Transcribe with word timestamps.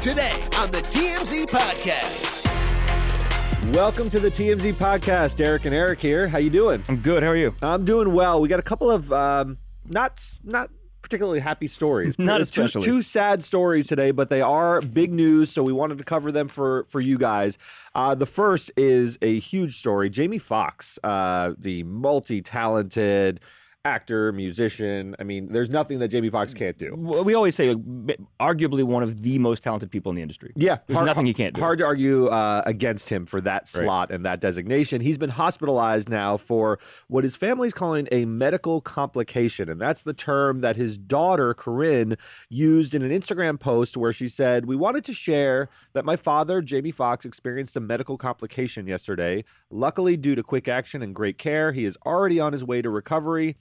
Today 0.00 0.32
on 0.56 0.70
the 0.70 0.80
TMZ 0.80 1.44
Podcast. 1.46 2.46
Welcome 3.74 4.08
to 4.10 4.18
the 4.18 4.30
TMZ 4.30 4.72
podcast. 4.74 5.36
Derek 5.36 5.66
and 5.66 5.74
Eric 5.74 5.98
here. 5.98 6.26
How 6.26 6.38
you 6.38 6.48
doing? 6.48 6.82
I'm 6.88 6.96
good. 6.96 7.22
How 7.22 7.28
are 7.28 7.36
you? 7.36 7.54
I'm 7.60 7.84
doing 7.84 8.14
well. 8.14 8.40
We 8.40 8.48
got 8.48 8.58
a 8.58 8.62
couple 8.62 8.90
of 8.90 9.12
um, 9.12 9.58
not 9.86 10.18
not 10.42 10.70
particularly 11.02 11.40
happy 11.40 11.66
stories. 11.68 12.18
Not 12.18 12.40
It's 12.40 12.48
two- 12.50 12.62
especially. 12.62 12.86
two, 12.86 13.02
sad 13.02 13.42
stories 13.44 13.86
today, 13.88 14.10
but 14.10 14.30
they 14.30 14.40
are 14.40 14.80
big 14.80 15.12
news, 15.12 15.50
so 15.50 15.62
we 15.62 15.72
wanted 15.72 15.98
to 15.98 16.04
cover 16.04 16.32
them 16.32 16.48
for 16.48 16.86
for 16.88 17.00
you 17.00 17.18
guys. 17.18 17.58
Uh, 17.94 18.14
the 18.14 18.26
first 18.26 18.70
is 18.78 19.18
a 19.20 19.38
huge 19.38 19.78
story. 19.78 20.08
Jamie 20.08 20.38
Foxx, 20.38 20.98
uh, 21.04 21.52
the 21.58 21.82
multi-talented 21.82 23.40
actor, 23.86 24.30
musician. 24.32 25.16
I 25.18 25.24
mean, 25.24 25.52
there's 25.52 25.70
nothing 25.70 26.00
that 26.00 26.08
Jamie 26.08 26.28
Foxx 26.28 26.52
can't 26.52 26.76
do. 26.76 26.94
We 26.94 27.32
always 27.34 27.54
say, 27.54 27.74
like, 27.74 28.20
arguably 28.38 28.84
one 28.84 29.02
of 29.02 29.22
the 29.22 29.38
most 29.38 29.62
talented 29.62 29.90
people 29.90 30.10
in 30.10 30.16
the 30.16 30.22
industry. 30.22 30.52
Yeah, 30.54 30.78
There's 30.86 30.98
nothing 31.06 31.24
he 31.24 31.32
can't 31.32 31.54
do. 31.54 31.62
Hard 31.62 31.78
to 31.78 31.86
argue 31.86 32.26
uh, 32.26 32.62
against 32.66 33.08
him 33.08 33.24
for 33.24 33.40
that 33.40 33.60
Right. 33.74 33.84
slot 33.84 34.10
and 34.10 34.24
that 34.26 34.40
designation. 34.40 35.00
He's 35.00 35.16
been 35.16 35.30
hospitalized 35.30 36.08
now 36.10 36.36
for 36.36 36.78
what 37.08 37.24
his 37.24 37.36
family's 37.36 37.72
calling 37.72 38.06
a 38.12 38.26
medical 38.26 38.80
complication, 38.82 39.70
and 39.70 39.80
that's 39.80 40.02
the 40.02 40.12
term 40.12 40.60
that 40.60 40.76
his 40.76 40.98
daughter 40.98 41.54
Corinne 41.54 42.16
used 42.50 42.94
in 42.94 43.02
an 43.02 43.10
Instagram 43.10 43.58
post 43.58 43.96
where 43.96 44.12
she 44.12 44.28
said, 44.28 44.66
"We 44.66 44.76
wanted 44.76 45.04
to 45.04 45.14
share 45.14 45.70
that 45.94 46.04
my 46.04 46.16
father, 46.16 46.60
Jamie 46.60 46.90
Foxx, 46.90 47.24
experienced 47.24 47.76
a 47.76 47.80
medical 47.80 48.18
complication 48.18 48.86
yesterday. 48.86 49.44
Luckily, 49.70 50.16
due 50.18 50.34
to 50.34 50.42
quick 50.42 50.68
action 50.68 51.02
and 51.02 51.14
great 51.14 51.38
care, 51.38 51.72
he 51.72 51.84
is 51.86 51.96
already 52.04 52.38
on 52.40 52.52
his 52.52 52.62
way 52.62 52.82
to 52.82 52.90
recovery." 52.90 53.56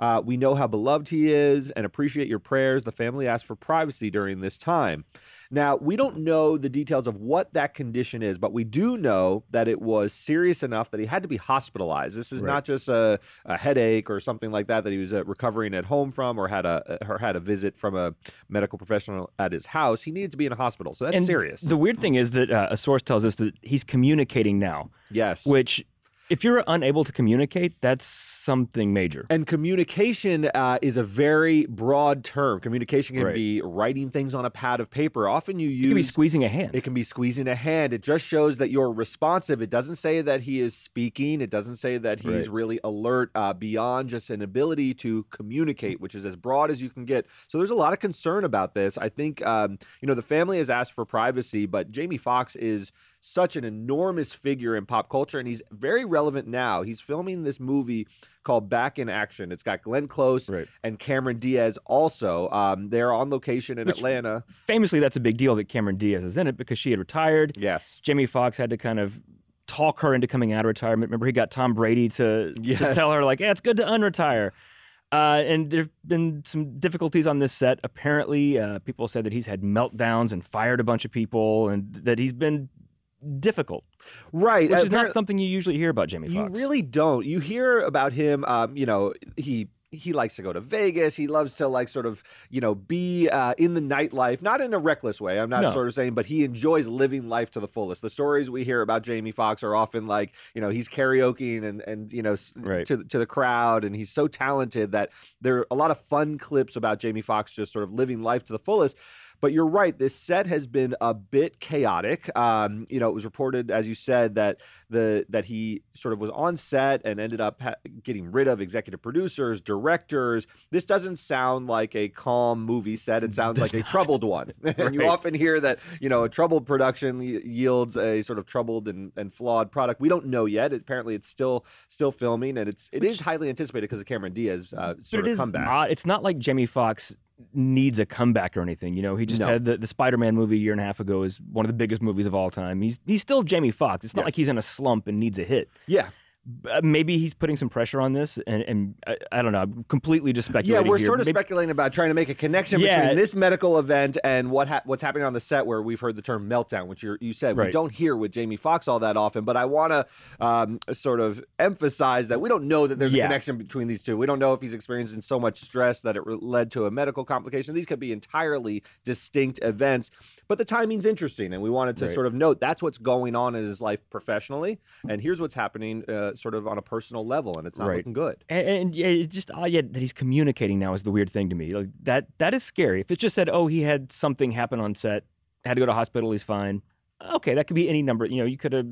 Uh, 0.00 0.22
we 0.24 0.36
know 0.38 0.54
how 0.54 0.66
beloved 0.66 1.08
he 1.08 1.32
is 1.32 1.70
and 1.72 1.84
appreciate 1.84 2.26
your 2.26 2.38
prayers. 2.38 2.84
The 2.84 2.90
family 2.92 3.28
asked 3.28 3.44
for 3.44 3.54
privacy 3.54 4.10
during 4.10 4.40
this 4.40 4.56
time. 4.56 5.04
Now, 5.52 5.76
we 5.76 5.96
don't 5.96 6.18
know 6.18 6.56
the 6.56 6.68
details 6.68 7.08
of 7.08 7.16
what 7.16 7.52
that 7.54 7.74
condition 7.74 8.22
is, 8.22 8.38
but 8.38 8.52
we 8.52 8.62
do 8.62 8.96
know 8.96 9.42
that 9.50 9.66
it 9.66 9.82
was 9.82 10.12
serious 10.12 10.62
enough 10.62 10.92
that 10.92 11.00
he 11.00 11.06
had 11.06 11.22
to 11.22 11.28
be 11.28 11.38
hospitalized. 11.38 12.14
This 12.14 12.30
is 12.32 12.40
Right. 12.40 12.52
not 12.52 12.64
just 12.64 12.88
a, 12.88 13.18
a 13.44 13.58
headache 13.58 14.08
or 14.08 14.20
something 14.20 14.52
like 14.52 14.68
that 14.68 14.84
that 14.84 14.92
he 14.92 14.98
was 14.98 15.12
uh, 15.12 15.24
recovering 15.24 15.74
at 15.74 15.84
home 15.86 16.12
from 16.12 16.38
or 16.38 16.46
had 16.46 16.64
a 16.66 16.98
or 17.06 17.18
had 17.18 17.34
a 17.34 17.40
visit 17.40 17.76
from 17.76 17.96
a 17.96 18.14
medical 18.48 18.78
professional 18.78 19.30
at 19.40 19.50
his 19.52 19.66
house. 19.66 20.02
He 20.02 20.12
needed 20.12 20.30
to 20.30 20.36
be 20.36 20.46
in 20.46 20.52
a 20.52 20.56
hospital. 20.56 20.94
So 20.94 21.04
that's 21.06 21.16
and 21.16 21.26
serious. 21.26 21.60
The 21.62 21.76
weird 21.76 21.98
thing 22.00 22.14
is 22.14 22.30
that 22.30 22.50
uh, 22.50 22.68
a 22.70 22.76
source 22.76 23.02
tells 23.02 23.24
us 23.24 23.34
that 23.34 23.54
he's 23.60 23.82
communicating 23.82 24.60
now, 24.60 24.90
yes. 25.10 25.44
which, 25.44 25.84
if 26.30 26.44
you're 26.44 26.62
unable 26.68 27.02
to 27.04 27.10
communicate, 27.12 27.80
that's 27.80 28.04
something 28.06 28.92
major. 28.92 29.26
And 29.28 29.46
communication 29.46 30.48
uh, 30.54 30.78
is 30.80 30.96
a 30.96 31.02
very 31.02 31.66
broad 31.66 32.22
term. 32.24 32.60
Communication 32.60 33.16
can 33.16 33.24
Right. 33.26 33.34
be 33.34 33.60
writing 33.60 34.10
things 34.10 34.34
on 34.34 34.44
a 34.44 34.50
pad 34.50 34.80
of 34.80 34.90
paper. 34.90 35.28
Often 35.28 35.58
you 35.58 35.68
use 35.68 35.80
You 35.82 35.88
could 35.90 35.94
be 35.96 36.02
squeezing 36.04 36.44
a 36.44 36.48
hand. 36.48 36.70
It 36.74 36.84
can 36.84 36.94
be 36.94 37.02
squeezing 37.02 37.48
a 37.48 37.54
hand. 37.56 37.92
It 37.92 38.02
just 38.02 38.24
shows 38.24 38.58
that 38.58 38.70
you're 38.70 38.92
responsive. 38.92 39.60
It 39.60 39.70
doesn't 39.70 39.96
say 39.96 40.20
that 40.22 40.42
he 40.42 40.60
is 40.60 40.74
speaking. 40.76 41.40
It 41.40 41.50
doesn't 41.50 41.76
say 41.76 41.98
that 41.98 42.20
he's 42.20 42.48
Right. 42.48 42.50
really 42.50 42.80
alert 42.84 43.30
uh, 43.34 43.52
beyond 43.52 44.08
just 44.08 44.30
an 44.30 44.40
ability 44.40 44.94
to 44.94 45.24
communicate, 45.30 46.00
which 46.00 46.14
is 46.14 46.24
as 46.24 46.36
broad 46.36 46.70
as 46.70 46.80
you 46.80 46.88
can 46.90 47.04
get. 47.04 47.26
So 47.48 47.58
there's 47.58 47.70
a 47.70 47.74
lot 47.74 47.92
of 47.92 47.98
concern 47.98 48.44
about 48.44 48.74
this. 48.74 48.96
I 48.96 49.08
think 49.08 49.44
um, 49.44 49.78
you 50.00 50.06
know 50.06 50.14
the 50.14 50.22
family 50.22 50.58
has 50.58 50.70
asked 50.70 50.92
for 50.92 51.04
privacy, 51.04 51.66
but 51.66 51.90
Jamie 51.90 52.16
Foxx 52.18 52.54
is 52.54 52.92
such 53.20 53.56
an 53.56 53.64
enormous 53.64 54.32
figure 54.32 54.74
in 54.76 54.86
pop 54.86 55.08
culture, 55.10 55.38
and 55.38 55.46
he's 55.46 55.62
very 55.70 56.04
relevant 56.04 56.48
now. 56.48 56.82
He's 56.82 57.00
filming 57.00 57.42
this 57.44 57.60
movie 57.60 58.06
called 58.44 58.68
Back 58.70 58.98
in 58.98 59.08
Action. 59.08 59.52
It's 59.52 59.62
got 59.62 59.82
Glenn 59.82 60.08
Close 60.08 60.48
Right. 60.48 60.66
and 60.82 60.98
Cameron 60.98 61.38
Diaz 61.38 61.78
also. 61.84 62.48
Um, 62.50 62.88
they're 62.88 63.12
on 63.12 63.28
location 63.30 63.78
in 63.78 63.86
Which- 63.86 63.98
Atlanta. 63.98 64.44
Famously, 64.48 65.00
that's 65.00 65.16
a 65.16 65.20
big 65.20 65.36
deal 65.36 65.54
that 65.56 65.68
Cameron 65.68 65.96
Diaz 65.96 66.24
is 66.24 66.36
in 66.36 66.46
it 66.46 66.56
because 66.56 66.78
she 66.78 66.90
had 66.90 66.98
retired. 66.98 67.52
Yes. 67.58 68.00
Jamie 68.02 68.26
Foxx 68.26 68.56
had 68.56 68.70
to 68.70 68.76
kind 68.78 68.98
of 68.98 69.20
talk 69.66 70.00
her 70.00 70.14
into 70.14 70.26
coming 70.26 70.52
out 70.52 70.64
of 70.64 70.68
retirement. 70.68 71.10
Remember, 71.10 71.26
he 71.26 71.32
got 71.32 71.50
Tom 71.50 71.74
Brady 71.74 72.08
to, 72.10 72.54
to 72.54 72.94
tell 72.94 73.12
her, 73.12 73.22
like, 73.24 73.38
yeah, 73.40 73.50
it's 73.50 73.60
good 73.60 73.76
to 73.76 73.84
unretire. 73.84 74.50
Uh, 75.12 75.42
and 75.44 75.70
there 75.70 75.82
have 75.82 75.90
been 76.06 76.42
some 76.46 76.78
difficulties 76.78 77.26
on 77.26 77.38
this 77.38 77.52
set. 77.52 77.80
Apparently, 77.84 78.58
uh, 78.58 78.78
people 78.80 79.08
said 79.08 79.24
that 79.24 79.32
he's 79.32 79.46
had 79.46 79.60
meltdowns 79.62 80.32
and 80.32 80.44
fired 80.44 80.78
a 80.80 80.84
bunch 80.84 81.04
of 81.04 81.10
people 81.10 81.68
and 81.68 81.92
that 81.94 82.18
he's 82.18 82.32
been 82.32 82.68
difficult, 83.38 83.84
Right. 84.32 84.70
which 84.70 84.78
uh, 84.80 84.82
is 84.84 84.90
not 84.90 85.12
something 85.12 85.38
you 85.38 85.48
usually 85.48 85.76
hear 85.76 85.90
about 85.90 86.08
Jamie 86.08 86.28
You 86.28 86.46
really 86.48 86.82
don't. 86.82 87.24
You 87.26 87.40
hear 87.40 87.80
about 87.80 88.12
him. 88.12 88.44
Um, 88.44 88.76
you 88.76 88.86
know, 88.86 89.14
he 89.36 89.68
he 89.92 90.12
likes 90.12 90.36
to 90.36 90.42
go 90.42 90.52
to 90.52 90.60
Vegas. 90.60 91.16
He 91.16 91.26
loves 91.26 91.54
to 91.54 91.66
like 91.66 91.88
sort 91.88 92.06
of 92.06 92.22
you 92.48 92.60
know 92.60 92.76
be 92.76 93.28
uh, 93.28 93.54
in 93.58 93.74
the 93.74 93.80
nightlife, 93.80 94.40
not 94.40 94.60
in 94.60 94.72
a 94.72 94.78
reckless 94.78 95.20
way. 95.20 95.40
I'm 95.40 95.50
not 95.50 95.62
No. 95.62 95.72
sort 95.72 95.88
of 95.88 95.94
saying, 95.94 96.14
but 96.14 96.26
he 96.26 96.44
enjoys 96.44 96.86
living 96.86 97.28
life 97.28 97.50
to 97.52 97.60
the 97.60 97.66
fullest. 97.66 98.00
The 98.00 98.08
stories 98.10 98.48
we 98.48 98.62
hear 98.62 98.82
about 98.82 99.02
Jamie 99.02 99.32
Foxx 99.32 99.64
are 99.64 99.74
often 99.74 100.06
like 100.06 100.32
you 100.54 100.60
know 100.60 100.70
he's 100.70 100.88
karaokeing 100.88 101.64
and 101.64 101.80
and 101.82 102.12
you 102.12 102.22
know 102.22 102.36
Right. 102.56 102.86
to 102.86 103.02
to 103.02 103.18
the 103.18 103.26
crowd, 103.26 103.84
and 103.84 103.96
he's 103.96 104.10
so 104.10 104.28
talented 104.28 104.92
that 104.92 105.10
there 105.40 105.58
are 105.58 105.66
a 105.72 105.74
lot 105.74 105.90
of 105.90 105.98
fun 106.02 106.38
clips 106.38 106.76
about 106.76 107.00
Jamie 107.00 107.20
Foxx 107.22 107.52
just 107.52 107.72
sort 107.72 107.82
of 107.82 107.92
living 107.92 108.22
life 108.22 108.44
to 108.44 108.52
the 108.52 108.60
fullest. 108.60 108.96
But 109.40 109.52
you're 109.52 109.66
right. 109.66 109.98
This 109.98 110.14
set 110.14 110.46
has 110.46 110.66
been 110.66 110.94
a 111.00 111.14
bit 111.14 111.60
chaotic. 111.60 112.36
Um, 112.36 112.86
you 112.90 113.00
know, 113.00 113.08
it 113.08 113.14
was 113.14 113.24
reported, 113.24 113.70
as 113.70 113.86
you 113.86 113.94
said, 113.94 114.34
that 114.34 114.58
the 114.90 115.24
that 115.30 115.46
he 115.46 115.82
sort 115.92 116.12
of 116.12 116.20
was 116.20 116.30
on 116.30 116.56
set 116.56 117.00
and 117.04 117.18
ended 117.18 117.40
up 117.40 117.60
ha- 117.62 117.74
getting 118.02 118.30
rid 118.32 118.48
of 118.48 118.60
executive 118.60 119.00
producers, 119.00 119.60
directors. 119.60 120.46
This 120.70 120.84
doesn't 120.84 121.18
sound 121.18 121.68
like 121.68 121.94
a 121.94 122.08
calm 122.08 122.62
movie 122.64 122.96
set. 122.96 123.24
It 123.24 123.34
sounds 123.34 123.58
like 123.58 123.72
a 123.74 123.82
troubled 123.82 124.24
one. 124.24 124.52
and 124.62 124.94
you 124.94 125.06
often 125.06 125.34
hear 125.34 125.60
that 125.60 125.78
you 126.00 126.08
know 126.08 126.24
a 126.24 126.28
troubled 126.28 126.66
production 126.66 127.20
yields 127.20 127.96
a 127.96 128.22
sort 128.22 128.38
of 128.38 128.46
troubled 128.46 128.88
and, 128.88 129.12
and 129.16 129.32
flawed 129.32 129.70
product. 129.72 130.00
We 130.00 130.08
don't 130.08 130.26
know 130.26 130.46
yet. 130.46 130.72
apparently, 130.72 131.14
it's 131.14 131.28
still 131.28 131.64
still 131.88 132.12
filming, 132.12 132.58
and 132.58 132.68
it's 132.68 132.90
it 132.92 133.04
is 133.04 133.20
highly 133.20 133.48
anticipated 133.48 133.82
because 133.82 134.00
of 134.00 134.06
Cameron 134.06 134.34
Diaz 134.34 134.72
uh, 134.76 134.94
sort 135.00 135.20
it 135.24 135.28
of 135.28 135.32
is 135.32 135.38
comeback. 135.38 135.66
odd. 135.66 135.90
It's 135.90 136.06
not 136.06 136.22
like 136.22 136.38
Jamie 136.38 136.66
Foxx 136.66 137.14
needs 137.52 137.98
a 137.98 138.06
comeback 138.06 138.56
or 138.56 138.62
anything. 138.62 138.94
You 138.94 139.02
know, 139.02 139.16
he 139.16 139.26
just 139.26 139.40
No. 139.40 139.48
had 139.48 139.64
the, 139.64 139.76
the 139.76 139.86
Spider-Man 139.86 140.34
movie 140.34 140.56
a 140.56 140.58
year 140.58 140.72
and 140.72 140.80
a 140.80 140.84
half 140.84 141.00
ago 141.00 141.22
is 141.24 141.40
one 141.52 141.64
of 141.64 141.68
the 141.68 141.74
biggest 141.76 142.00
movies 142.02 142.26
of 142.26 142.34
all 142.34 142.50
time. 142.50 142.80
He's 142.82 142.98
he's 143.06 143.20
still 143.20 143.42
Jamie 143.42 143.70
Foxx. 143.70 144.04
It's 144.04 144.14
not 144.14 144.22
Yes. 144.22 144.26
like 144.26 144.34
he's 144.36 144.48
in 144.48 144.58
a 144.58 144.62
slump 144.62 145.06
and 145.08 145.18
needs 145.18 145.38
a 145.38 145.44
hit. 145.44 145.68
yeah, 145.86 146.10
maybe 146.82 147.18
he's 147.18 147.34
putting 147.34 147.56
some 147.56 147.68
pressure 147.68 148.00
on 148.00 148.12
this, 148.12 148.38
and, 148.46 148.62
and 148.62 148.94
I, 149.06 149.16
I 149.30 149.42
don't 149.42 149.52
know. 149.52 149.60
I'm 149.60 149.84
completely 149.84 150.32
just 150.32 150.48
speculating. 150.48 150.84
Yeah, 150.84 150.88
we're 150.90 150.98
here. 150.98 151.06
sort 151.06 151.20
of 151.20 151.26
Maybe- 151.26 151.36
speculating 151.36 151.70
about 151.70 151.92
trying 151.92 152.08
to 152.08 152.14
make 152.14 152.28
a 152.28 152.34
connection 152.34 152.80
Yeah. 152.80 153.00
between 153.00 153.16
this 153.16 153.34
medical 153.34 153.78
event 153.78 154.16
and 154.24 154.50
what 154.50 154.68
ha- 154.68 154.80
what's 154.84 155.02
happening 155.02 155.24
on 155.24 155.32
the 155.34 155.40
set, 155.40 155.66
where 155.66 155.82
we've 155.82 156.00
heard 156.00 156.16
the 156.16 156.22
term 156.22 156.48
meltdown, 156.48 156.86
which 156.86 157.02
you're, 157.02 157.18
you 157.20 157.32
said 157.32 157.56
we 157.56 157.70
don't 157.70 157.92
hear 157.92 158.16
with 158.16 158.32
Jamie 158.32 158.56
Foxx 158.56 158.88
all 158.88 159.00
that 159.00 159.16
often. 159.16 159.44
But 159.44 159.56
I 159.56 159.66
want 159.66 159.92
to 159.92 160.06
um, 160.44 160.78
sort 160.92 161.20
of 161.20 161.44
emphasize 161.58 162.28
that 162.28 162.40
we 162.40 162.48
don't 162.48 162.64
know 162.64 162.86
that 162.86 162.98
there's 162.98 163.14
a 163.14 163.18
connection 163.20 163.58
between 163.58 163.86
these 163.86 164.02
two. 164.02 164.16
We 164.16 164.26
don't 164.26 164.38
know 164.38 164.54
if 164.54 164.62
he's 164.62 164.74
experiencing 164.74 165.20
so 165.20 165.38
much 165.38 165.60
stress 165.60 166.00
that 166.02 166.16
it 166.16 166.26
re- 166.26 166.38
led 166.40 166.70
to 166.72 166.86
a 166.86 166.90
medical 166.90 167.24
complication. 167.24 167.74
These 167.74 167.86
could 167.86 168.00
be 168.00 168.12
entirely 168.12 168.82
distinct 169.04 169.58
events. 169.62 170.10
But 170.48 170.58
the 170.58 170.64
timing's 170.64 171.06
interesting, 171.06 171.52
and 171.52 171.62
we 171.62 171.70
wanted 171.70 171.96
to 171.98 172.06
Right. 172.06 172.14
sort 172.14 172.26
of 172.26 172.34
note 172.34 172.60
that's 172.60 172.82
what's 172.82 172.98
going 172.98 173.36
on 173.36 173.54
in 173.54 173.64
his 173.66 173.80
life 173.80 174.00
professionally, 174.10 174.80
and 175.08 175.20
here's 175.20 175.40
what's 175.40 175.54
happening, 175.54 176.02
uh, 176.08 176.29
sort 176.38 176.54
of 176.54 176.66
on 176.66 176.78
a 176.78 176.82
personal 176.82 177.26
level, 177.26 177.58
and 177.58 177.66
it's 177.66 177.78
not 177.78 177.88
Right. 177.88 177.96
looking 177.98 178.12
good. 178.12 178.44
And, 178.48 178.68
and 178.68 178.94
yeah, 178.94 179.06
it's 179.06 179.34
just 179.34 179.50
odd 179.50 179.70
yeah, 179.70 179.82
that 179.84 180.00
he's 180.00 180.12
communicating 180.12 180.78
now 180.78 180.94
is 180.94 181.02
the 181.02 181.10
weird 181.10 181.30
thing 181.30 181.48
to 181.50 181.54
me. 181.56 181.70
Like 181.70 181.88
that 182.02 182.26
that 182.38 182.54
is 182.54 182.62
scary. 182.62 183.00
If 183.00 183.10
it 183.10 183.18
just 183.18 183.34
said, 183.34 183.48
"Oh, 183.48 183.66
he 183.66 183.82
had 183.82 184.12
something 184.12 184.50
happen 184.52 184.80
on 184.80 184.94
set, 184.94 185.24
had 185.64 185.74
to 185.74 185.80
go 185.80 185.86
to 185.86 185.92
hospital, 185.92 186.30
he's 186.32 186.42
fine." 186.44 186.82
Okay, 187.34 187.54
that 187.54 187.66
could 187.66 187.74
be 187.76 187.88
any 187.88 188.02
number. 188.02 188.24
You 188.26 188.38
know, 188.38 188.44
you 188.46 188.56
could 188.56 188.72
have 188.72 188.86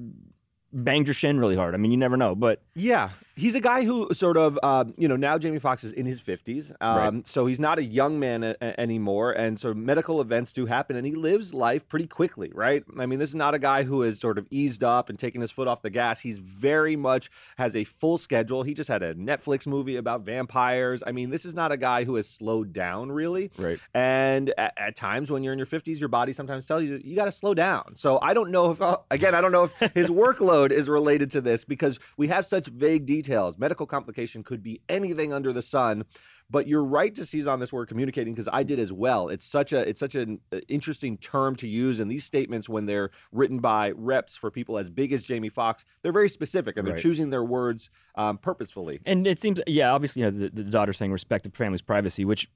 banged 0.72 1.06
your 1.06 1.15
shin 1.15 1.41
really 1.41 1.56
hard. 1.56 1.75
I 1.75 1.78
mean, 1.78 1.91
you 1.91 1.97
never 1.97 2.16
know. 2.16 2.34
But 2.34 2.62
Yeah, 2.75 3.10
he's 3.38 3.54
a 3.54 3.60
guy 3.60 3.84
who 3.84 4.12
sort 4.12 4.37
of, 4.37 4.59
um, 4.62 4.93
you 4.99 5.09
know, 5.09 5.16
now 5.16 5.38
Jamie 5.38 5.59
Foxx 5.59 5.84
is 5.84 5.93
in 5.93 6.04
his 6.06 6.21
fifties, 6.21 6.72
um, 6.81 6.97
so 7.25 7.47
he's 7.47 7.60
not 7.60 7.78
a 7.78 7.84
young 7.84 8.19
man 8.19 8.43
a- 8.43 8.57
a- 8.60 8.78
anymore, 8.80 9.33
and 9.33 9.59
so 9.59 9.72
medical 9.72 10.21
events 10.21 10.53
do 10.53 10.66
happen, 10.66 10.97
and 10.97 11.07
he 11.07 11.15
lives 11.15 11.54
life 11.54 11.89
pretty 11.89 12.07
quickly, 12.07 12.51
right? 12.54 12.83
I 12.98 13.07
mean, 13.07 13.18
this 13.18 13.28
is 13.30 13.34
not 13.34 13.54
a 13.54 13.59
guy 13.59 13.84
who 13.84 14.03
has 14.03 14.18
sort 14.18 14.39
of 14.39 14.47
eased 14.51 14.83
up 14.83 15.09
and 15.09 15.18
taken 15.18 15.41
his 15.41 15.51
foot 15.51 15.68
off 15.68 15.83
the 15.83 15.91
gas. 15.91 16.21
He's 16.21 16.39
very 16.39 16.97
much 16.97 17.30
has 17.57 17.77
a 17.77 17.84
full 17.84 18.18
schedule. 18.18 18.62
He 18.65 18.74
just 18.74 18.89
had 18.89 19.03
a 19.03 19.15
Netflix 19.15 19.66
movie 19.66 19.97
about 19.97 20.22
vampires. 20.22 21.03
I 21.07 21.12
mean, 21.12 21.30
this 21.30 21.45
is 21.45 21.54
not 21.54 21.71
a 21.72 21.77
guy 21.77 22.04
who 22.04 22.16
has 22.16 22.28
slowed 22.28 22.72
down 22.72 23.12
really. 23.12 23.51
right, 23.59 23.78
And 23.95 24.53
at, 24.59 24.74
at 24.77 24.97
times 24.97 25.30
when 25.30 25.42
you're 25.42 25.53
in 25.53 25.59
your 25.59 25.66
50s, 25.66 26.01
your 26.01 26.09
body 26.09 26.33
sometimes 26.33 26.66
tells 26.66 26.83
you 26.84 27.01
you 27.04 27.15
got 27.15 27.27
to 27.27 27.33
slow 27.33 27.54
down. 27.54 27.95
So 27.97 28.18
I 28.21 28.34
don't 28.34 28.51
know 28.51 28.71
if, 28.71 28.83
uh, 28.83 28.98
again, 29.10 29.34
I 29.34 29.41
don't 29.41 29.53
know 29.53 29.65
if 29.65 29.92
his 29.95 30.09
workload 30.24 30.71
is 30.72 30.89
related 30.89 31.30
to 31.33 31.41
this 31.41 31.65
because 31.65 31.98
we 32.16 32.28
have 32.28 32.47
such 32.47 32.66
vague 32.66 33.07
details. 33.07 33.28
Medical 33.59 33.86
complication 33.86 34.42
could 34.42 34.63
be 34.63 34.80
anything 34.89 35.33
under 35.33 35.53
the 35.53 35.63
sun. 35.63 36.04
But 36.51 36.66
you're 36.66 36.83
right 36.84 37.15
to 37.15 37.27
seize 37.27 37.47
on 37.47 37.60
this 37.60 37.72
word 37.75 37.89
communicating 37.89 38.33
because 38.33 38.48
I 38.51 38.63
did 38.63 38.78
as 38.78 38.91
well. 38.92 39.28
It's 39.28 39.45
such 39.45 39.72
a 39.75 39.86
it's 39.86 40.01
such 40.01 40.15
an 40.15 40.41
uh, 40.51 40.60
interesting 40.69 41.19
term 41.19 41.54
to 41.57 41.69
use, 41.69 42.01
and 42.01 42.10
these 42.10 42.25
statements 42.25 42.69
when 42.71 42.86
they're 42.86 43.10
written 43.33 43.59
by 43.59 43.91
reps 43.91 44.34
for 44.34 44.51
people 44.51 44.78
as 44.78 44.89
big 44.89 45.13
as 45.13 45.22
Jamie 45.22 45.51
Foxx, 45.51 45.84
they're 46.03 46.10
very 46.13 46.30
specific 46.30 46.77
and 46.78 46.86
they're 46.86 46.95
Right. 46.95 47.03
choosing 47.03 47.28
their 47.30 47.45
words 47.45 47.91
um, 48.15 48.39
purposefully. 48.39 48.98
and 49.04 49.27
it 49.27 49.39
seems 49.39 49.60
yeah, 49.66 49.92
obviously, 49.92 50.22
you 50.22 50.31
know, 50.31 50.39
the, 50.39 50.48
the 50.48 50.65
daughter 50.65 50.95
saying 50.95 51.13
respect 51.13 51.45
the 51.45 51.51
family's 51.51 51.83
privacy, 51.83 52.24
which 52.24 52.51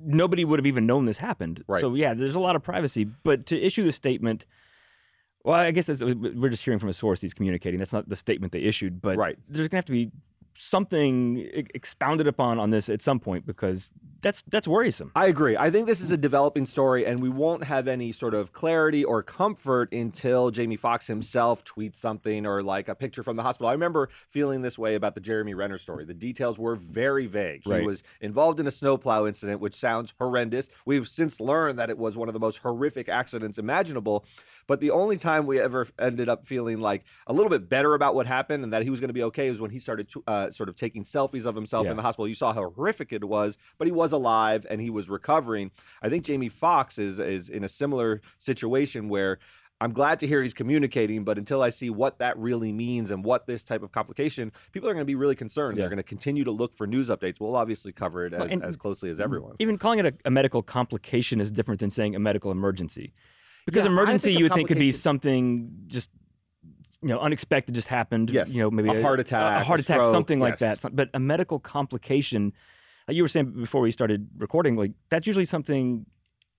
nobody 0.00 0.44
would 0.44 0.58
have 0.58 0.66
even 0.66 0.86
known 0.86 1.04
this 1.04 1.18
happened. 1.18 1.62
Right. 1.68 1.80
So 1.80 1.94
yeah, 1.94 2.14
there's 2.14 2.34
a 2.34 2.40
lot 2.40 2.56
of 2.56 2.62
privacy. 2.62 3.04
But 3.04 3.46
to 3.46 3.60
issue 3.60 3.84
the 3.84 3.92
statement, 3.92 4.46
well, 5.44 5.54
I 5.56 5.70
guess 5.70 5.88
we're 5.88 6.48
just 6.48 6.64
hearing 6.64 6.78
from 6.80 6.88
a 6.88 6.94
source 6.94 7.20
he's 7.20 7.34
communicating. 7.34 7.78
That's 7.78 7.92
not 7.92 8.08
the 8.08 8.16
statement 8.16 8.52
they 8.52 8.60
issued, 8.62 9.00
but 9.00 9.16
Right. 9.16 9.38
there's 9.48 9.68
gonna 9.68 9.78
have 9.78 9.84
to 9.86 9.92
be 9.92 10.10
something 10.56 11.38
expounded 11.74 12.26
upon 12.26 12.58
on 12.58 12.70
this 12.70 12.88
at 12.88 13.02
some 13.02 13.20
point 13.20 13.46
because 13.46 13.90
that's 14.24 14.42
that's 14.48 14.66
worrisome. 14.66 15.12
I 15.14 15.26
agree. 15.26 15.56
I 15.56 15.70
think 15.70 15.86
this 15.86 16.00
is 16.00 16.10
a 16.10 16.16
developing 16.16 16.64
story, 16.64 17.04
and 17.04 17.20
we 17.20 17.28
won't 17.28 17.64
have 17.64 17.86
any 17.86 18.10
sort 18.10 18.34
of 18.34 18.52
clarity 18.52 19.04
or 19.04 19.22
comfort 19.22 19.92
until 19.92 20.50
Jamie 20.50 20.76
Foxx 20.76 21.06
himself 21.06 21.62
tweets 21.64 21.96
something 21.96 22.46
or 22.46 22.62
like 22.62 22.88
a 22.88 22.94
picture 22.94 23.22
from 23.22 23.36
the 23.36 23.42
hospital. 23.42 23.68
I 23.68 23.72
remember 23.72 24.08
feeling 24.30 24.62
this 24.62 24.78
way 24.78 24.94
about 24.94 25.14
the 25.14 25.20
Jeremy 25.20 25.54
Renner 25.54 25.78
story. 25.78 26.04
The 26.04 26.14
details 26.14 26.58
were 26.58 26.74
very 26.74 27.26
vague. 27.26 27.64
He 27.64 27.86
was 27.86 28.02
involved 28.20 28.60
in 28.60 28.66
a 28.66 28.70
snowplow 28.70 29.26
incident, 29.26 29.60
which 29.60 29.74
sounds 29.74 30.14
horrendous. 30.18 30.68
We've 30.86 31.06
since 31.06 31.38
learned 31.38 31.78
that 31.78 31.90
it 31.90 31.98
was 31.98 32.16
one 32.16 32.28
of 32.28 32.32
the 32.32 32.40
most 32.40 32.58
horrific 32.58 33.08
accidents 33.08 33.58
imaginable. 33.58 34.24
But 34.66 34.80
the 34.80 34.90
only 34.90 35.18
time 35.18 35.46
we 35.46 35.60
ever 35.60 35.86
ended 35.98 36.28
up 36.28 36.46
feeling 36.46 36.80
like 36.80 37.04
a 37.26 37.32
little 37.32 37.50
bit 37.50 37.68
better 37.68 37.94
about 37.94 38.14
what 38.14 38.26
happened 38.26 38.64
and 38.64 38.72
that 38.72 38.82
he 38.82 38.90
was 38.90 39.00
going 39.00 39.08
to 39.08 39.14
be 39.14 39.24
okay 39.24 39.50
was 39.50 39.60
when 39.60 39.70
he 39.70 39.78
started 39.78 40.10
uh, 40.26 40.43
Uh, 40.44 40.50
sort 40.50 40.68
of 40.68 40.76
taking 40.76 41.04
selfies 41.04 41.44
of 41.46 41.54
himself 41.54 41.84
Yeah. 41.84 41.92
in 41.92 41.96
the 41.96 42.02
hospital. 42.02 42.28
You 42.28 42.34
saw 42.34 42.52
how 42.52 42.70
horrific 42.70 43.12
it 43.12 43.24
was, 43.24 43.56
but 43.78 43.86
he 43.86 43.92
was 43.92 44.12
alive 44.12 44.66
and 44.70 44.80
he 44.80 44.90
was 44.90 45.08
recovering. 45.08 45.70
I 46.02 46.08
think 46.08 46.24
Jamie 46.24 46.48
Foxx 46.48 46.98
is 46.98 47.18
is 47.18 47.48
in 47.48 47.64
a 47.64 47.68
similar 47.68 48.20
situation 48.38 49.08
where 49.08 49.38
I'm 49.80 49.92
glad 49.92 50.20
to 50.20 50.26
hear 50.26 50.40
he's 50.40 50.54
communicating, 50.54 51.24
but 51.24 51.36
until 51.36 51.60
I 51.60 51.68
see 51.70 51.90
what 51.90 52.18
that 52.20 52.38
really 52.38 52.72
means 52.72 53.10
and 53.10 53.24
what 53.24 53.46
this 53.46 53.64
type 53.64 53.82
of 53.82 53.90
complication, 53.90 54.52
people 54.72 54.88
are 54.88 54.92
going 54.94 55.02
to 55.02 55.04
be 55.06 55.16
really 55.16 55.34
concerned. 55.34 55.76
Yeah. 55.76 55.82
They're 55.82 55.90
going 55.90 55.96
to 55.98 56.02
continue 56.04 56.44
to 56.44 56.52
look 56.52 56.76
for 56.76 56.86
news 56.86 57.08
updates. 57.08 57.40
We'll 57.40 57.56
obviously 57.56 57.92
cover 57.92 58.24
it 58.24 58.32
as, 58.32 58.50
and- 58.50 58.62
as 58.64 58.76
closely 58.76 59.10
as 59.10 59.20
everyone. 59.20 59.56
Even 59.58 59.76
calling 59.76 59.98
it 59.98 60.06
a, 60.06 60.14
a 60.26 60.30
medical 60.30 60.62
complication 60.62 61.40
is 61.40 61.50
different 61.50 61.80
than 61.80 61.90
saying 61.90 62.14
a 62.14 62.20
medical 62.20 62.50
emergency. 62.52 63.12
Because 63.66 63.84
Yeah, 63.84 63.90
emergency, 63.90 64.32
you 64.32 64.44
would 64.44 64.54
think 64.54 64.68
could 64.68 64.78
be 64.78 64.92
something 64.92 65.70
just 65.88 66.08
you 67.04 67.10
know 67.10 67.20
unexpected, 67.20 67.74
just 67.74 67.88
happened. 67.88 68.30
Yes. 68.30 68.48
you 68.48 68.62
know 68.62 68.70
maybe 68.70 68.88
A 68.88 69.02
heart 69.02 69.20
attack, 69.20 69.60
a 69.60 69.64
heart 69.64 69.78
a 69.80 69.82
attack, 69.82 69.96
stroke, 70.00 70.12
something 70.12 70.40
like 70.40 70.58
yes. 70.58 70.80
that. 70.82 70.96
But 70.96 71.10
a 71.12 71.20
medical 71.20 71.58
complication, 71.58 72.54
like 73.06 73.14
you 73.14 73.22
were 73.22 73.28
saying 73.28 73.52
before 73.52 73.82
we 73.82 73.92
started 73.92 74.26
recording, 74.38 74.74
like 74.76 74.92
that's 75.10 75.26
usually 75.26 75.44
something 75.44 76.06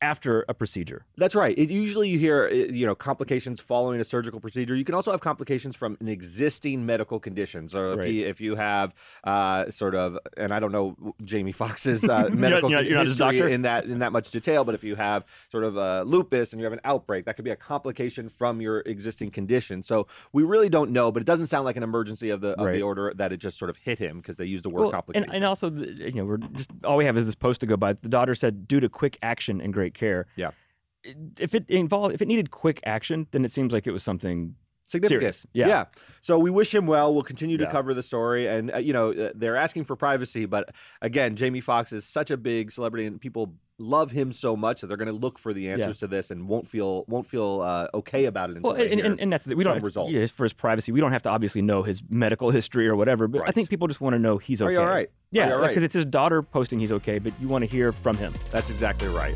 after 0.06 0.46
a 0.48 0.54
procedure. 0.54 1.04
That's 1.18 1.34
right. 1.36 1.57
It, 1.57 1.69
usually 1.72 2.10
you 2.10 2.19
hear, 2.19 2.48
uh, 2.52 2.56
you 2.80 2.86
know, 2.86 2.94
complications 2.96 3.60
following 3.60 4.00
a 4.00 4.04
surgical 4.04 4.40
procedure. 4.40 4.75
You 4.75 4.86
can 4.86 4.94
also 4.96 5.12
have 5.12 5.22
complications 5.22 5.75
from 5.75 5.98
an 6.00 6.07
existing 6.07 6.86
medical 6.86 7.19
condition. 7.19 7.68
So 7.69 7.94
if, 7.94 8.00
Right. 8.00 8.10
you, 8.13 8.25
if 8.28 8.40
you 8.40 8.56
have 8.56 8.94
uh, 9.24 9.72
sort 9.72 9.96
of, 9.96 10.18
and 10.38 10.54
I 10.54 10.60
don't 10.60 10.72
know 10.72 10.96
Jamie 11.24 11.52
Foxx's 11.54 12.04
uh, 12.16 12.30
medical 12.31 12.69
you're 12.69 12.84
you're 12.84 13.00
history 13.00 13.18
doctor? 13.40 13.48
in 13.48 13.63
that 13.63 13.86
in 13.86 14.00
that 14.00 14.12
much 14.12 14.30
detail, 14.30 14.63
but 14.63 14.75
if 14.75 14.84
you 14.84 14.96
have 14.96 15.25
sort 15.52 15.63
of 15.63 15.78
uh, 15.78 16.04
lupus 16.06 16.51
and 16.54 16.60
you 16.60 16.66
have 16.66 16.74
an 16.74 16.81
outbreak, 16.86 17.25
that 17.25 17.36
could 17.36 17.46
be 17.46 17.51
a 17.51 17.56
complication 17.56 18.30
from 18.30 18.62
your 18.62 18.80
existing 18.86 19.31
condition. 19.31 19.81
So 19.81 20.08
we 20.34 20.44
really 20.44 20.69
don't 20.69 20.92
know, 20.92 21.12
but 21.12 21.22
it 21.22 21.25
doesn't 21.25 21.48
sound 21.48 21.66
like 21.66 21.78
an 21.78 21.84
emergency 21.84 22.30
of 22.30 22.42
the 22.42 22.51
of 22.60 22.66
Right. 22.66 22.74
the 22.74 22.81
order 22.84 23.12
that 23.16 23.31
it 23.31 23.38
just 23.38 23.58
sort 23.58 23.69
of 23.69 23.78
hit 23.78 23.98
him 24.00 24.18
because 24.18 24.38
they 24.38 24.46
used 24.46 24.63
the 24.66 24.69
word 24.69 24.81
Well, 24.84 24.92
complication. 24.92 25.24
and, 25.25 25.36
and 25.38 25.46
also, 25.46 25.69
the- 25.69 25.92
you 26.13 26.19
know, 26.19 26.25
we're 26.25 26.38
just 26.60 26.69
all 26.84 26.98
we 26.98 27.06
have 27.06 27.18
is 27.18 27.25
this 27.25 27.36
post 27.36 27.60
to 27.62 27.66
go 27.68 27.75
by. 27.78 27.94
The 27.94 28.10
daughter 28.10 28.36
said, 28.36 28.68
due 28.68 28.80
to 28.80 28.90
quick 28.90 29.18
action 29.24 29.60
and 29.62 29.74
great 29.74 29.94
care. 29.96 30.28
Yeah. 30.36 30.52
If 31.40 31.54
it 31.54 31.70
involved, 31.70 32.14
if 32.16 32.22
it 32.22 32.28
needed 32.28 32.52
quick 32.52 32.80
action, 32.86 33.28
then 33.32 33.46
it 33.46 33.52
seems 33.52 33.72
like 33.72 33.86
it 33.88 33.92
was 33.92 34.04
something 34.04 34.56
significant. 34.88 35.22
Serious, 35.22 35.46
yeah. 35.54 35.86
So 36.22 36.40
we 36.40 36.50
wish 36.50 36.74
him 36.74 36.88
well. 36.88 37.14
We'll 37.14 37.22
continue 37.24 37.58
to 37.58 37.64
Yeah. 37.66 37.72
cover 37.72 37.94
the 37.94 38.04
story, 38.04 38.48
and 38.48 38.74
uh, 38.74 38.78
you 38.78 38.94
know 38.94 39.12
uh, 39.12 39.32
they're 39.36 39.56
asking 39.58 39.86
for 39.86 39.96
privacy, 39.96 40.46
but 40.46 40.70
again, 41.02 41.36
Jamie 41.36 41.62
Foxx 41.62 41.92
is 41.94 42.06
such 42.06 42.32
a 42.32 42.38
big 42.38 42.72
celebrity, 42.72 43.06
and 43.06 43.22
people 43.22 43.54
love 43.78 44.10
him 44.10 44.32
so 44.32 44.56
much 44.56 44.82
that 44.82 44.88
they're 44.88 44.98
going 44.98 45.08
to 45.08 45.14
look 45.14 45.38
for 45.38 45.54
the 45.54 45.70
answers 45.70 45.98
to 46.00 46.08
this 46.08 46.32
and 46.32 46.48
won't 46.48 46.68
feel 46.68 47.04
won't 47.08 47.28
feel 47.28 47.62
uh, 47.62 47.88
okay 47.94 48.26
about 48.26 48.50
it 48.50 48.56
until 48.56 48.74
Well, 48.74 48.82
and, 48.82 49.00
and, 49.00 49.20
and 49.20 49.32
that's 49.34 49.46
the, 49.46 49.56
we 49.56 49.64
don't 49.64 49.84
result. 49.84 50.10
yeah, 50.12 50.26
for 50.28 50.44
his 50.44 50.54
privacy. 50.54 50.92
We 50.92 51.02
don't 51.02 51.12
have 51.12 51.24
to 51.24 51.30
obviously 51.30 51.62
know 51.62 51.84
his 51.84 52.02
medical 52.10 52.50
history 52.60 52.88
or 52.88 52.96
whatever. 52.96 53.28
But 53.28 53.44
I 53.48 53.52
think 53.52 53.70
people 53.70 53.88
just 53.88 54.02
want 54.02 54.14
to 54.16 54.20
know 54.20 54.38
he's 54.40 54.62
okay. 54.62 54.70
Are 54.70 54.72
you 54.72 54.80
all 54.80 54.88
right? 54.88 55.10
Yeah, 55.32 55.48
because 55.48 55.76
right? 55.76 55.84
it's 55.84 55.94
his 55.94 56.06
daughter 56.06 56.42
posting 56.42 56.80
he's 56.80 56.94
okay, 56.94 57.20
but 57.20 57.34
you 57.40 57.48
want 57.48 57.64
to 57.64 57.70
hear 57.70 57.92
from 57.92 58.18
him. 58.18 58.34
That's 58.52 58.70
exactly 58.70 59.10
right. 59.10 59.36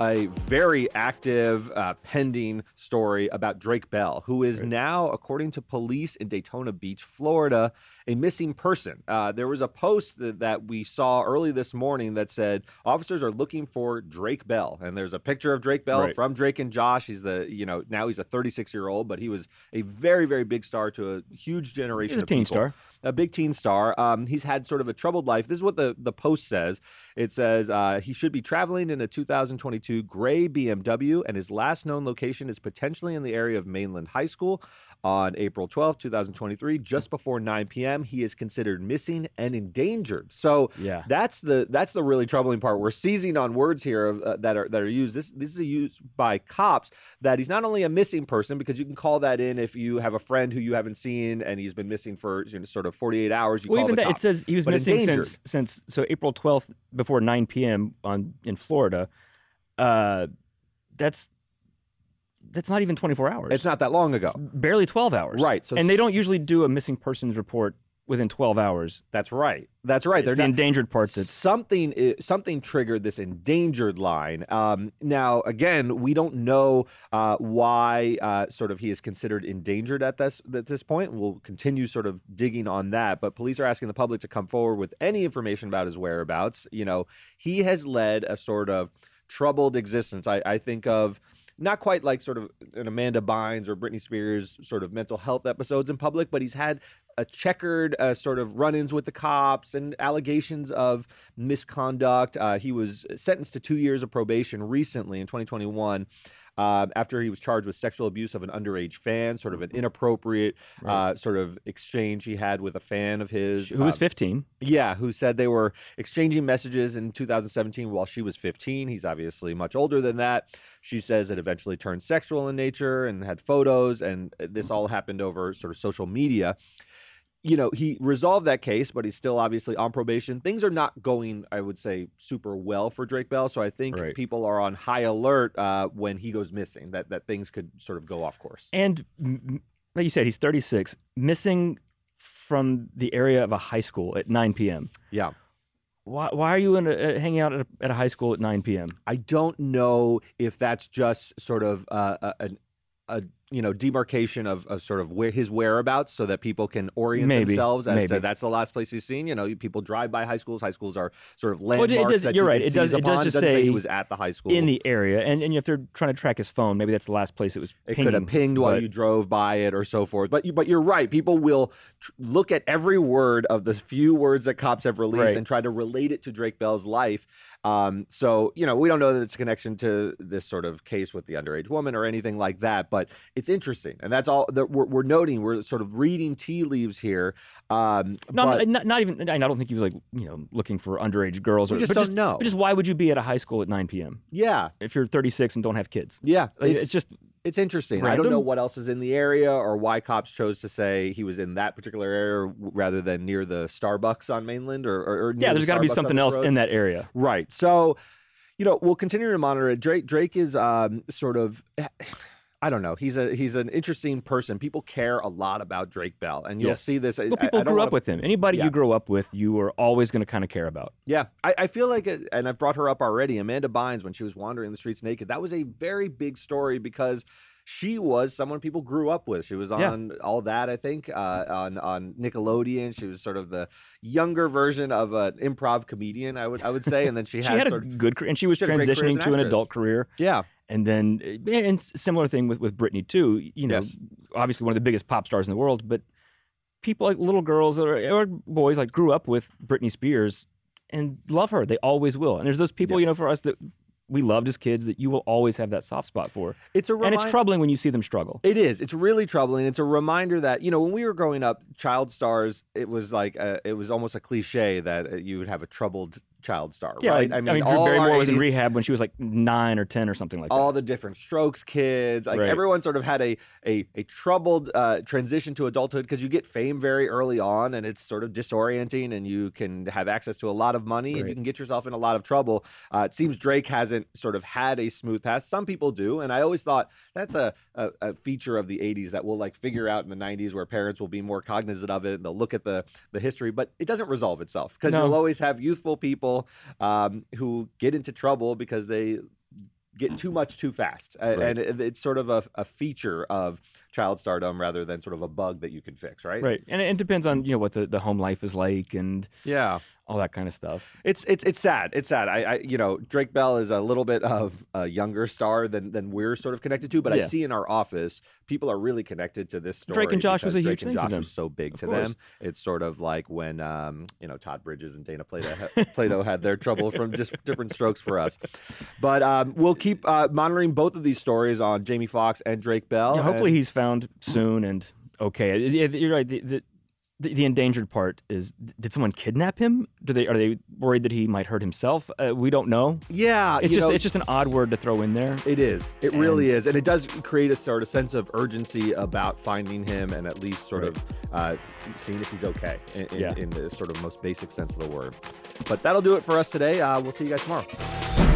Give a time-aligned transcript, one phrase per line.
[0.00, 6.14] a very active, uh, pending story about Drake Bell, who is now, according to police
[6.16, 7.72] in Daytona Beach, Florida,
[8.06, 9.02] a missing person.
[9.08, 13.22] Uh, there was a post that, that we saw early this morning that said officers
[13.22, 16.14] are looking for Drake Bell, and there's a picture of Drake Bell Right.
[16.14, 17.06] from Drake and Josh.
[17.06, 20.26] He's the, you know, now he's a 36 year old, but he was a very,
[20.26, 22.74] very big star to a huge generation He's a of teen people star.
[23.02, 23.98] a big teen star.
[24.00, 25.48] Um, he's had sort of a troubled life.
[25.48, 26.80] This is what the, the post says.
[27.16, 31.86] It says uh, he should be traveling in a 2022 gray BMW, and his last
[31.86, 34.62] known location is potentially in the area of Mainland High School.
[35.04, 40.28] On April 12th, 2023, just before 9 p.m., he is considered missing and endangered.
[40.34, 41.04] So Yeah.
[41.06, 42.80] that's the that's the really troubling part.
[42.80, 45.14] We're seizing on words here of, uh, that are that are used.
[45.14, 46.90] This this is used by cops
[47.20, 49.98] that he's not only a missing person because you can call that in if you
[49.98, 52.84] have a friend who you haven't seen and he's been missing for you know, sort
[52.84, 53.64] of 48 hours.
[53.64, 55.26] You Well, even that it says he was but missing endangered.
[55.26, 57.94] since since so April twelfth before nine p.m.
[58.02, 59.08] on in Florida.
[59.78, 60.26] Uh,
[60.96, 61.28] that's
[62.50, 63.52] that's not even twenty four hours.
[63.52, 64.32] It's not that long ago.
[64.36, 65.40] barely twelve hours.
[65.42, 69.02] Right, so and they don't usually do a missing persons report within 12 hours.
[69.10, 69.68] That's right.
[69.84, 70.20] That's right.
[70.20, 74.46] It's They're the not- endangered part that's something i- something triggered this endangered line.
[74.48, 80.02] Um, now, again, we don't know uh, why uh, sort of he is considered endangered
[80.02, 81.12] at this at this point.
[81.12, 84.46] We'll continue sort of digging on that, but police are asking the public to come
[84.46, 86.66] forward with any information about his whereabouts.
[86.72, 87.06] You know,
[87.36, 88.88] he has led a sort of
[89.28, 90.26] troubled existence.
[90.26, 91.20] I, I think of.
[91.60, 95.44] Not quite like sort of an Amanda Bynes or Britney Spears sort of mental health
[95.44, 96.80] episodes in public, but he's had
[97.18, 102.36] a checkered uh, sort of run-ins with the cops and allegations of misconduct.
[102.36, 106.06] Uh, he was sentenced to two years of probation recently in 2021
[106.58, 109.70] uh, after he was charged with sexual abuse of an underage fan, sort of an
[109.72, 113.68] inappropriate uh, sort of exchange he had with a fan of his.
[113.68, 114.44] who was um, 15.
[114.60, 118.88] yeah, who said they were exchanging messages in 2017 while she was 15.
[118.88, 120.48] He's obviously much older than that.
[120.80, 125.22] She says it eventually turned sexual in nature and had photos, and this all happened
[125.22, 126.56] over sort of social media.
[127.44, 130.40] You know, he resolved that case, but he's still obviously on probation.
[130.40, 133.48] Things are not going, I would say, super well for Drake Bell.
[133.48, 134.14] So I think Right.
[134.14, 137.96] people are on high alert uh, when he goes missing, that, that things could sort
[137.98, 138.68] of go off course.
[138.72, 139.04] And
[139.94, 141.78] like you said, he's 36, missing
[142.16, 144.90] from the area of a high school at 9 p.m.
[145.12, 145.30] Yeah.
[146.04, 148.32] Why, why are you in a, uh, hanging out at a, at a high school
[148.32, 148.88] at 9 p.m.?
[149.06, 152.50] I don't know if that's just sort of uh, a,
[153.08, 156.90] a you know demarcation of, of sort of where his whereabouts, so that people can
[156.94, 159.26] orient Maybe, themselves as to that's the last place he's seen.
[159.26, 160.60] You know, people drive by high schools.
[160.60, 163.04] High schools are sort of it does- landmarks that you're you right, it does- it
[163.04, 165.20] does just Doesn't say he was at the high school In the area.
[165.20, 167.60] And, and if they're trying to track his phone, maybe that's the last place it
[167.60, 168.04] was It pinging.
[168.06, 170.30] could have pinged while you drove by it or so forth.
[170.30, 171.10] But you, but you're right.
[171.10, 175.18] People will tr- look at every word of the few words that cops have released
[175.24, 175.36] Right.
[175.36, 177.26] and try to relate it to Drake Bell's life.
[177.64, 180.84] Um, so you know, we don't know that it's a connection to this sort of
[180.84, 182.88] case with the underage woman or anything like that.
[182.90, 185.42] But it's interesting, and that's all that we're, we're noting.
[185.42, 187.34] We're sort of reading tea leaves here.
[187.70, 189.28] Um, No, but not, not even.
[189.28, 191.72] I don't think he was like you know looking for underage girls.
[191.72, 192.36] Or, just don't just, know.
[192.38, 194.22] But just why would you be at a high school at 9 p.m.
[194.30, 196.20] yeah, if you're 36 and don't have kids?
[196.22, 197.08] yeah, Like, it's, it's just
[197.44, 198.04] it's interesting.
[198.04, 201.12] I don't know what else is in the area or why cops chose to say
[201.12, 205.26] he was in that particular area rather than near the Starbucks on mainland or, or,
[205.28, 205.48] or yeah.
[205.48, 206.46] the There's got to be something else road.
[206.46, 207.08] in that area.
[207.14, 207.50] Right.
[207.52, 207.96] So,
[208.58, 209.80] you know, we'll continue to monitor it.
[209.80, 211.62] Drake Drake is um sort of
[212.60, 212.96] I don't know.
[212.96, 214.58] He's a he's an interesting person.
[214.58, 216.80] People care a lot about Drake Bell, and you'll Yes.
[216.82, 217.20] see this.
[217.20, 218.20] I- Well, I- people I grew wanna- up with him.
[218.20, 218.64] Anybody Yeah.
[218.64, 220.92] you grow up with, you are always going to kind of care about.
[221.06, 223.38] Yeah, I, I feel like, it, and I've brought her up already.
[223.38, 226.78] Amanda Bynes, when she was wandering the streets naked, that was a very big story
[226.80, 227.24] because
[227.70, 229.44] she was someone people grew up with.
[229.44, 229.90] She was Yeah.
[229.90, 232.98] on all that, I think, uh, on on Nickelodeon.
[232.98, 233.68] She was sort of the
[234.00, 237.48] younger version of an improv comedian, I would I would say, and then she She
[237.48, 238.98] had, had a of, good career, and she was she had a great career as
[238.98, 239.46] transitioning an to an actress.
[239.48, 240.08] adult career.
[240.18, 243.50] yeah, And then, uh, and similar thing with with Britney too.
[243.54, 243.94] You know, Yes.
[244.34, 246.00] obviously one of the biggest pop stars in the world, but
[246.80, 250.46] people like little girls or, or boys like grew up with Britney Spears
[250.88, 251.66] and love her.
[251.66, 252.38] They always will.
[252.38, 253.56] And there's those people, you know, for us that
[254.08, 256.56] we loved as kids that you will always have that soft spot for.
[256.74, 258.40] it's a and it's troubling when you see them struggle.
[258.42, 258.80] It is.
[258.80, 259.66] It's really troubling.
[259.66, 262.64] It's a reminder that you know when we were growing up, child stars.
[262.74, 265.66] It was like a, it was almost a cliche that uh, you would have a
[265.66, 266.96] troubled child star.
[267.00, 267.30] Yeah, right?
[267.30, 269.78] like, I mean, Drew all our Barrymore was in rehab when she was like nine
[269.78, 270.54] or ten or something like that.
[270.54, 272.48] all the different strokes kids like Right.
[272.48, 276.46] everyone sort of had a a, a troubled uh, transition to adulthood because you get
[276.46, 280.48] fame very early on and it's sort of disorienting and you can have access to
[280.48, 282.64] a lot of money and you can get yourself in a lot of trouble
[282.94, 286.32] uh, it seems drake hasn't sort of had a smooth path some people do and
[286.32, 289.88] i always thought that's a, a, a feature of the 80s that we'll like figure
[289.88, 292.54] out in the 90s where parents will be more cognizant of it and they'll look
[292.54, 295.04] at the the history but it doesn't resolve itself because No.
[295.04, 296.27] you'll always have youthful people
[296.80, 299.18] um, who get into trouble because they
[299.96, 301.58] get too much too fast Right.
[301.58, 305.28] and it's sort of a, a feature of child stardom rather than sort of a
[305.28, 306.62] bug that you can fix right Right.
[306.68, 309.26] And it, it depends on, you know, what the, the home life is like and
[309.44, 309.78] yeah
[310.10, 310.96] all that kind of stuff.
[311.04, 314.06] it's it's it's sad it's sad I, I you know drake bell is a little
[314.06, 317.42] bit of a younger star than than we're sort of connected to but i see
[317.44, 320.62] in our office people are really connected to this story Drake and Josh was a
[320.62, 321.18] drake huge and thing for josh them.
[321.20, 322.08] was so big Of to course.
[322.08, 325.50] them it's sort of like when um you know todd bridges and dana plato
[325.94, 328.38] plato had their trouble from just different strokes for us
[329.02, 332.88] but um we'll keep uh, monitoring both of these stories on jamie foxx and drake
[332.88, 334.84] bell Yeah, hopefully and- he's found soon and
[335.20, 335.56] okay.
[335.68, 336.26] You're right.
[336.28, 336.62] The,
[337.20, 339.86] the, the, endangered part is did someone kidnap him?
[340.04, 342.10] Do they are they worried that he might hurt himself?
[342.18, 342.98] Uh, we don't know.
[343.08, 345.36] yeah It's just know, it's just an odd word to throw in there.
[345.46, 345.82] It is.
[346.00, 349.84] It really is, and it does create a sort of sense of urgency about finding
[349.86, 350.96] him, and at least sort Right.
[350.96, 351.56] of uh,
[351.96, 353.34] seeing if he's okay in, in, Yeah.
[353.36, 355.14] in the sort of most basic sense of the word.
[355.68, 356.80] But that'll do it for us today.
[356.80, 358.27] Uh, we'll see you guys tomorrow.